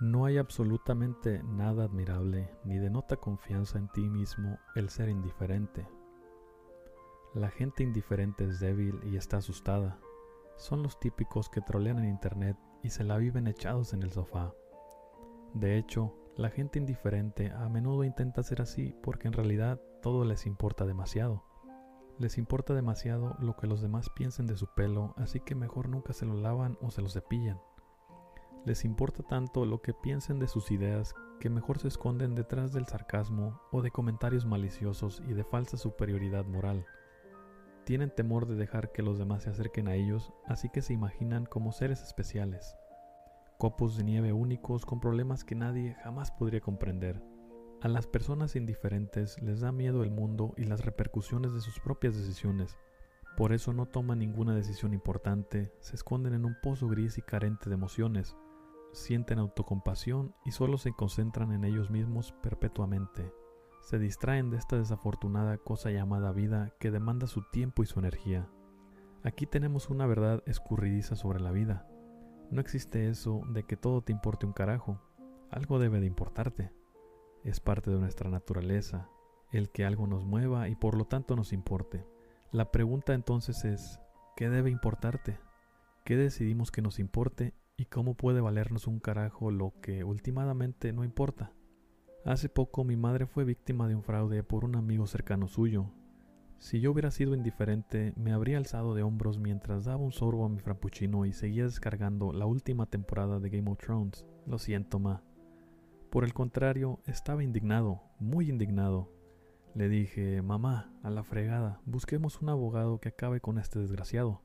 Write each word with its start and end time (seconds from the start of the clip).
No 0.00 0.24
hay 0.24 0.38
absolutamente 0.38 1.42
nada 1.44 1.84
admirable 1.84 2.50
ni 2.64 2.78
denota 2.78 3.16
confianza 3.16 3.78
en 3.78 3.88
ti 3.88 4.08
mismo 4.08 4.58
el 4.74 4.88
ser 4.88 5.08
indiferente. 5.08 5.86
La 7.32 7.48
gente 7.48 7.84
indiferente 7.84 8.44
es 8.44 8.58
débil 8.58 9.00
y 9.04 9.16
está 9.16 9.36
asustada. 9.36 10.00
Son 10.56 10.82
los 10.82 10.98
típicos 10.98 11.48
que 11.48 11.60
trolean 11.60 11.98
en 11.98 12.06
internet 12.06 12.56
y 12.82 12.90
se 12.90 13.04
la 13.04 13.18
viven 13.18 13.46
echados 13.46 13.92
en 13.92 14.02
el 14.02 14.12
sofá. 14.12 14.52
De 15.52 15.78
hecho, 15.78 16.12
la 16.36 16.50
gente 16.50 16.80
indiferente 16.80 17.52
a 17.52 17.68
menudo 17.68 18.02
intenta 18.02 18.42
ser 18.42 18.62
así 18.62 18.96
porque 19.00 19.28
en 19.28 19.34
realidad 19.34 19.80
todo 20.02 20.24
les 20.24 20.44
importa 20.46 20.86
demasiado. 20.86 21.44
Les 22.18 22.36
importa 22.36 22.74
demasiado 22.74 23.36
lo 23.38 23.56
que 23.56 23.68
los 23.68 23.80
demás 23.80 24.10
piensen 24.10 24.46
de 24.46 24.56
su 24.56 24.66
pelo, 24.74 25.14
así 25.16 25.38
que 25.38 25.54
mejor 25.54 25.88
nunca 25.88 26.12
se 26.12 26.26
lo 26.26 26.34
lavan 26.34 26.76
o 26.80 26.90
se 26.90 27.02
lo 27.02 27.08
cepillan. 27.08 27.60
Les 28.64 28.86
importa 28.86 29.22
tanto 29.22 29.66
lo 29.66 29.82
que 29.82 29.92
piensen 29.92 30.38
de 30.38 30.48
sus 30.48 30.70
ideas 30.70 31.14
que 31.38 31.50
mejor 31.50 31.78
se 31.78 31.88
esconden 31.88 32.34
detrás 32.34 32.72
del 32.72 32.86
sarcasmo 32.86 33.60
o 33.70 33.82
de 33.82 33.90
comentarios 33.90 34.46
maliciosos 34.46 35.22
y 35.28 35.34
de 35.34 35.44
falsa 35.44 35.76
superioridad 35.76 36.46
moral. 36.46 36.86
Tienen 37.84 38.08
temor 38.08 38.46
de 38.46 38.54
dejar 38.54 38.92
que 38.92 39.02
los 39.02 39.18
demás 39.18 39.42
se 39.42 39.50
acerquen 39.50 39.88
a 39.88 39.94
ellos, 39.94 40.32
así 40.46 40.70
que 40.70 40.80
se 40.80 40.94
imaginan 40.94 41.44
como 41.44 41.72
seres 41.72 42.02
especiales. 42.02 42.74
Copos 43.58 43.98
de 43.98 44.04
nieve 44.04 44.32
únicos 44.32 44.86
con 44.86 45.00
problemas 45.00 45.44
que 45.44 45.54
nadie 45.54 45.94
jamás 46.02 46.30
podría 46.30 46.60
comprender. 46.60 47.22
A 47.82 47.88
las 47.88 48.06
personas 48.06 48.56
indiferentes 48.56 49.40
les 49.42 49.60
da 49.60 49.72
miedo 49.72 50.02
el 50.02 50.10
mundo 50.10 50.54
y 50.56 50.64
las 50.64 50.86
repercusiones 50.86 51.52
de 51.52 51.60
sus 51.60 51.78
propias 51.80 52.16
decisiones. 52.16 52.78
Por 53.36 53.52
eso 53.52 53.74
no 53.74 53.84
toman 53.84 54.20
ninguna 54.20 54.54
decisión 54.54 54.94
importante, 54.94 55.70
se 55.80 55.96
esconden 55.96 56.32
en 56.32 56.46
un 56.46 56.56
pozo 56.62 56.88
gris 56.88 57.18
y 57.18 57.22
carente 57.22 57.68
de 57.68 57.74
emociones, 57.74 58.34
sienten 58.94 59.38
autocompasión 59.38 60.34
y 60.44 60.52
solo 60.52 60.78
se 60.78 60.92
concentran 60.92 61.52
en 61.52 61.64
ellos 61.64 61.90
mismos 61.90 62.32
perpetuamente. 62.42 63.32
Se 63.80 63.98
distraen 63.98 64.50
de 64.50 64.56
esta 64.56 64.78
desafortunada 64.78 65.58
cosa 65.58 65.90
llamada 65.90 66.32
vida 66.32 66.72
que 66.78 66.90
demanda 66.90 67.26
su 67.26 67.42
tiempo 67.50 67.82
y 67.82 67.86
su 67.86 67.98
energía. 67.98 68.48
Aquí 69.22 69.46
tenemos 69.46 69.90
una 69.90 70.06
verdad 70.06 70.42
escurridiza 70.46 71.16
sobre 71.16 71.40
la 71.40 71.50
vida. 71.50 71.86
No 72.50 72.60
existe 72.60 73.08
eso 73.08 73.42
de 73.50 73.64
que 73.64 73.76
todo 73.76 74.02
te 74.02 74.12
importe 74.12 74.46
un 74.46 74.52
carajo. 74.52 75.00
Algo 75.50 75.78
debe 75.78 76.00
de 76.00 76.06
importarte. 76.06 76.72
Es 77.42 77.60
parte 77.60 77.90
de 77.90 77.98
nuestra 77.98 78.30
naturaleza, 78.30 79.08
el 79.50 79.70
que 79.70 79.84
algo 79.84 80.06
nos 80.06 80.24
mueva 80.24 80.68
y 80.68 80.76
por 80.76 80.96
lo 80.96 81.04
tanto 81.04 81.36
nos 81.36 81.52
importe. 81.52 82.06
La 82.52 82.70
pregunta 82.70 83.12
entonces 83.14 83.64
es, 83.64 84.00
¿qué 84.36 84.48
debe 84.48 84.70
importarte? 84.70 85.38
¿Qué 86.04 86.16
decidimos 86.16 86.70
que 86.70 86.82
nos 86.82 86.98
importe 86.98 87.54
¿Y 87.76 87.86
cómo 87.86 88.14
puede 88.14 88.40
valernos 88.40 88.86
un 88.86 89.00
carajo 89.00 89.50
lo 89.50 89.72
que 89.82 90.04
últimamente 90.04 90.92
no 90.92 91.02
importa? 91.02 91.52
Hace 92.24 92.48
poco 92.48 92.84
mi 92.84 92.96
madre 92.96 93.26
fue 93.26 93.44
víctima 93.44 93.88
de 93.88 93.96
un 93.96 94.04
fraude 94.04 94.44
por 94.44 94.64
un 94.64 94.76
amigo 94.76 95.08
cercano 95.08 95.48
suyo. 95.48 95.90
Si 96.58 96.80
yo 96.80 96.92
hubiera 96.92 97.10
sido 97.10 97.34
indiferente, 97.34 98.12
me 98.16 98.32
habría 98.32 98.58
alzado 98.58 98.94
de 98.94 99.02
hombros 99.02 99.40
mientras 99.40 99.86
daba 99.86 100.04
un 100.04 100.12
sorbo 100.12 100.44
a 100.44 100.48
mi 100.48 100.60
frappuccino 100.60 101.26
y 101.26 101.32
seguía 101.32 101.64
descargando 101.64 102.32
la 102.32 102.46
última 102.46 102.86
temporada 102.86 103.40
de 103.40 103.50
Game 103.50 103.68
of 103.68 103.78
Thrones. 103.78 104.24
Lo 104.46 104.58
siento, 104.58 105.00
ma. 105.00 105.24
Por 106.10 106.22
el 106.22 106.32
contrario, 106.32 107.00
estaba 107.06 107.42
indignado, 107.42 108.02
muy 108.20 108.50
indignado. 108.50 109.10
Le 109.74 109.88
dije, 109.88 110.42
mamá, 110.42 110.92
a 111.02 111.10
la 111.10 111.24
fregada, 111.24 111.80
busquemos 111.86 112.40
un 112.40 112.50
abogado 112.50 113.00
que 113.00 113.08
acabe 113.08 113.40
con 113.40 113.58
este 113.58 113.80
desgraciado. 113.80 114.42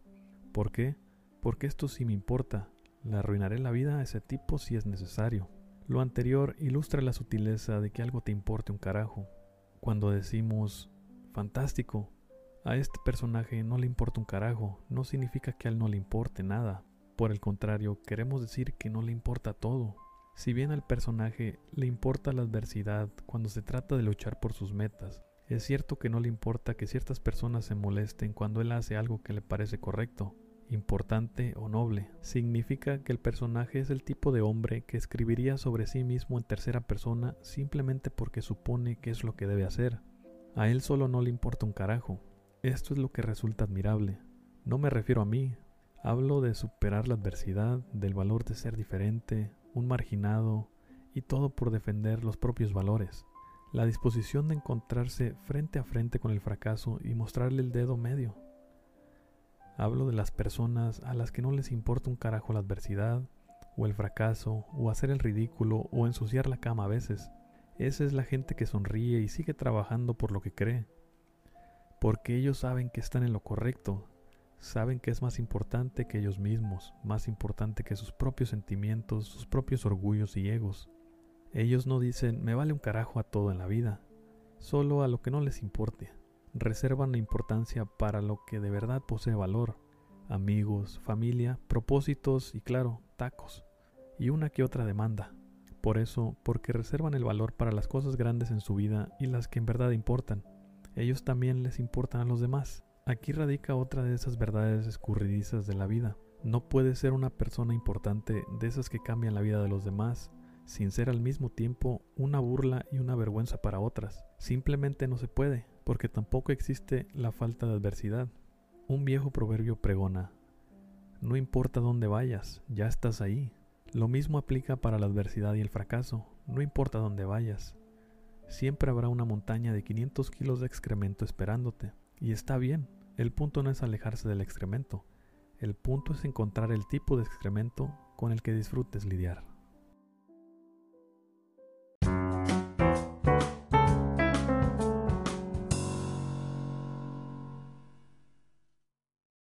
¿Por 0.51 0.71
qué? 0.71 0.95
Porque 1.41 1.67
esto 1.67 1.87
sí 1.87 2.05
me 2.05 2.13
importa, 2.13 2.69
le 3.03 3.17
arruinaré 3.17 3.59
la 3.59 3.71
vida 3.71 3.97
a 3.97 4.01
ese 4.01 4.21
tipo 4.21 4.57
si 4.57 4.75
es 4.75 4.85
necesario. 4.85 5.49
Lo 5.87 6.01
anterior 6.01 6.55
ilustra 6.59 7.01
la 7.01 7.13
sutileza 7.13 7.79
de 7.79 7.91
que 7.91 8.01
algo 8.01 8.21
te 8.21 8.31
importe 8.31 8.71
un 8.71 8.77
carajo. 8.77 9.27
Cuando 9.79 10.11
decimos, 10.11 10.89
fantástico, 11.33 12.11
a 12.65 12.75
este 12.75 12.99
personaje 13.03 13.63
no 13.63 13.77
le 13.77 13.85
importa 13.85 14.19
un 14.19 14.25
carajo, 14.25 14.83
no 14.89 15.03
significa 15.03 15.53
que 15.53 15.67
a 15.67 15.71
él 15.71 15.79
no 15.79 15.87
le 15.87 15.97
importe 15.97 16.43
nada. 16.43 16.83
Por 17.15 17.31
el 17.31 17.39
contrario, 17.39 18.01
queremos 18.05 18.41
decir 18.41 18.73
que 18.73 18.89
no 18.89 19.01
le 19.01 19.11
importa 19.11 19.53
todo. 19.53 19.95
Si 20.35 20.53
bien 20.53 20.71
al 20.71 20.85
personaje 20.85 21.59
le 21.71 21.85
importa 21.85 22.33
la 22.33 22.43
adversidad 22.43 23.09
cuando 23.25 23.49
se 23.49 23.61
trata 23.61 23.97
de 23.97 24.03
luchar 24.03 24.39
por 24.39 24.53
sus 24.53 24.73
metas, 24.73 25.23
es 25.47 25.63
cierto 25.63 25.97
que 25.97 26.09
no 26.09 26.19
le 26.19 26.27
importa 26.27 26.75
que 26.75 26.85
ciertas 26.85 27.19
personas 27.19 27.65
se 27.65 27.75
molesten 27.75 28.33
cuando 28.33 28.61
él 28.61 28.71
hace 28.71 28.95
algo 28.95 29.23
que 29.23 29.33
le 29.33 29.41
parece 29.41 29.79
correcto 29.79 30.35
importante 30.69 31.53
o 31.55 31.67
noble. 31.69 32.09
Significa 32.21 33.03
que 33.03 33.11
el 33.11 33.19
personaje 33.19 33.79
es 33.79 33.89
el 33.89 34.03
tipo 34.03 34.31
de 34.31 34.41
hombre 34.41 34.83
que 34.83 34.97
escribiría 34.97 35.57
sobre 35.57 35.87
sí 35.87 36.03
mismo 36.03 36.37
en 36.37 36.43
tercera 36.43 36.81
persona 36.81 37.35
simplemente 37.41 38.09
porque 38.11 38.41
supone 38.41 38.97
que 38.97 39.09
es 39.09 39.23
lo 39.23 39.35
que 39.35 39.47
debe 39.47 39.65
hacer. 39.65 39.99
A 40.55 40.67
él 40.69 40.81
solo 40.81 41.07
no 41.07 41.21
le 41.21 41.29
importa 41.29 41.65
un 41.65 41.73
carajo. 41.73 42.21
Esto 42.63 42.93
es 42.93 42.99
lo 42.99 43.11
que 43.11 43.21
resulta 43.21 43.63
admirable. 43.65 44.19
No 44.65 44.77
me 44.77 44.89
refiero 44.89 45.21
a 45.21 45.25
mí. 45.25 45.55
Hablo 46.03 46.41
de 46.41 46.53
superar 46.53 47.07
la 47.07 47.15
adversidad, 47.15 47.79
del 47.93 48.13
valor 48.13 48.45
de 48.45 48.55
ser 48.55 48.77
diferente, 48.77 49.51
un 49.73 49.87
marginado, 49.87 50.69
y 51.13 51.21
todo 51.21 51.49
por 51.49 51.71
defender 51.71 52.23
los 52.23 52.37
propios 52.37 52.73
valores. 52.73 53.25
La 53.73 53.85
disposición 53.85 54.47
de 54.47 54.55
encontrarse 54.55 55.35
frente 55.45 55.79
a 55.79 55.83
frente 55.83 56.19
con 56.19 56.31
el 56.31 56.41
fracaso 56.41 56.99
y 57.03 57.13
mostrarle 57.13 57.61
el 57.61 57.71
dedo 57.71 57.97
medio. 57.97 58.35
Hablo 59.79 60.07
de 60.07 60.11
las 60.11 60.29
personas 60.29 61.01
a 61.05 61.13
las 61.13 61.31
que 61.31 61.41
no 61.41 61.53
les 61.53 61.71
importa 61.71 62.09
un 62.09 62.17
carajo 62.17 62.51
la 62.51 62.59
adversidad, 62.59 63.21
o 63.77 63.85
el 63.85 63.93
fracaso, 63.93 64.65
o 64.73 64.89
hacer 64.89 65.09
el 65.09 65.19
ridículo, 65.19 65.87
o 65.93 66.05
ensuciar 66.05 66.47
la 66.47 66.57
cama 66.57 66.83
a 66.83 66.89
veces. 66.89 67.31
Esa 67.77 68.03
es 68.03 68.11
la 68.11 68.23
gente 68.23 68.55
que 68.55 68.65
sonríe 68.65 69.21
y 69.21 69.29
sigue 69.29 69.53
trabajando 69.53 70.15
por 70.15 70.33
lo 70.33 70.41
que 70.41 70.53
cree. 70.53 70.85
Porque 72.01 72.35
ellos 72.35 72.57
saben 72.57 72.89
que 72.89 72.99
están 72.99 73.23
en 73.23 73.31
lo 73.31 73.39
correcto, 73.39 74.05
saben 74.59 74.99
que 74.99 75.11
es 75.11 75.21
más 75.21 75.39
importante 75.39 76.07
que 76.07 76.19
ellos 76.19 76.39
mismos, 76.39 76.93
más 77.05 77.29
importante 77.29 77.85
que 77.85 77.95
sus 77.95 78.11
propios 78.11 78.49
sentimientos, 78.49 79.27
sus 79.27 79.45
propios 79.45 79.85
orgullos 79.85 80.35
y 80.35 80.49
egos. 80.49 80.89
Ellos 81.53 81.87
no 81.87 82.01
dicen 82.01 82.43
me 82.43 82.53
vale 82.53 82.73
un 82.73 82.79
carajo 82.79 83.17
a 83.17 83.23
todo 83.23 83.49
en 83.49 83.57
la 83.57 83.65
vida, 83.65 84.01
solo 84.57 85.03
a 85.03 85.07
lo 85.07 85.21
que 85.21 85.31
no 85.31 85.39
les 85.39 85.63
importe 85.63 86.18
reservan 86.53 87.11
la 87.11 87.17
importancia 87.17 87.85
para 87.85 88.21
lo 88.21 88.43
que 88.45 88.59
de 88.59 88.69
verdad 88.69 89.01
posee 89.07 89.35
valor, 89.35 89.77
amigos, 90.27 90.99
familia, 91.03 91.59
propósitos 91.67 92.53
y 92.55 92.61
claro, 92.61 93.01
tacos, 93.17 93.65
y 94.17 94.29
una 94.29 94.49
que 94.49 94.63
otra 94.63 94.85
demanda. 94.85 95.33
Por 95.81 95.97
eso, 95.97 96.37
porque 96.43 96.73
reservan 96.73 97.13
el 97.13 97.23
valor 97.23 97.53
para 97.53 97.71
las 97.71 97.87
cosas 97.87 98.17
grandes 98.17 98.51
en 98.51 98.59
su 98.59 98.75
vida 98.75 99.15
y 99.19 99.27
las 99.27 99.47
que 99.47 99.59
en 99.59 99.65
verdad 99.65 99.91
importan. 99.91 100.43
Ellos 100.95 101.23
también 101.23 101.63
les 101.63 101.79
importan 101.79 102.21
a 102.21 102.25
los 102.25 102.41
demás. 102.41 102.83
Aquí 103.05 103.31
radica 103.31 103.75
otra 103.75 104.03
de 104.03 104.13
esas 104.13 104.37
verdades 104.37 104.87
escurridizas 104.87 105.65
de 105.67 105.75
la 105.75 105.87
vida. 105.87 106.17
No 106.43 106.67
puede 106.67 106.95
ser 106.95 107.13
una 107.13 107.29
persona 107.29 107.73
importante 107.73 108.43
de 108.59 108.67
esas 108.67 108.89
que 108.89 108.99
cambian 108.99 109.35
la 109.35 109.41
vida 109.41 109.61
de 109.61 109.69
los 109.69 109.85
demás 109.85 110.31
sin 110.69 110.91
ser 110.91 111.09
al 111.09 111.19
mismo 111.19 111.49
tiempo 111.49 112.03
una 112.15 112.39
burla 112.39 112.85
y 112.91 112.99
una 112.99 113.15
vergüenza 113.15 113.59
para 113.59 113.79
otras. 113.79 114.23
Simplemente 114.37 115.07
no 115.07 115.17
se 115.17 115.27
puede 115.27 115.65
porque 115.83 116.09
tampoco 116.09 116.51
existe 116.51 117.07
la 117.15 117.31
falta 117.31 117.65
de 117.65 117.73
adversidad. 117.73 118.27
Un 118.87 119.03
viejo 119.03 119.31
proverbio 119.31 119.77
pregona, 119.77 120.31
no 121.21 121.35
importa 121.35 121.79
dónde 121.79 122.05
vayas, 122.05 122.61
ya 122.67 122.85
estás 122.85 123.19
ahí. 123.19 123.51
Lo 123.93 124.07
mismo 124.07 124.37
aplica 124.37 124.75
para 124.75 124.99
la 124.99 125.07
adversidad 125.07 125.55
y 125.55 125.61
el 125.61 125.69
fracaso, 125.69 126.27
no 126.45 126.61
importa 126.61 126.99
dónde 126.99 127.25
vayas. 127.25 127.75
Siempre 128.47 128.91
habrá 128.91 129.07
una 129.07 129.25
montaña 129.25 129.73
de 129.73 129.83
500 129.83 130.29
kilos 130.29 130.59
de 130.59 130.67
excremento 130.67 131.25
esperándote, 131.25 131.93
y 132.19 132.31
está 132.31 132.59
bien, 132.59 132.87
el 133.17 133.31
punto 133.31 133.63
no 133.63 133.71
es 133.71 133.81
alejarse 133.81 134.29
del 134.29 134.41
excremento, 134.41 135.03
el 135.57 135.73
punto 135.73 136.13
es 136.13 136.23
encontrar 136.25 136.71
el 136.71 136.87
tipo 136.87 137.17
de 137.17 137.23
excremento 137.23 137.91
con 138.15 138.31
el 138.31 138.43
que 138.43 138.53
disfrutes 138.53 139.05
lidiar. 139.05 139.48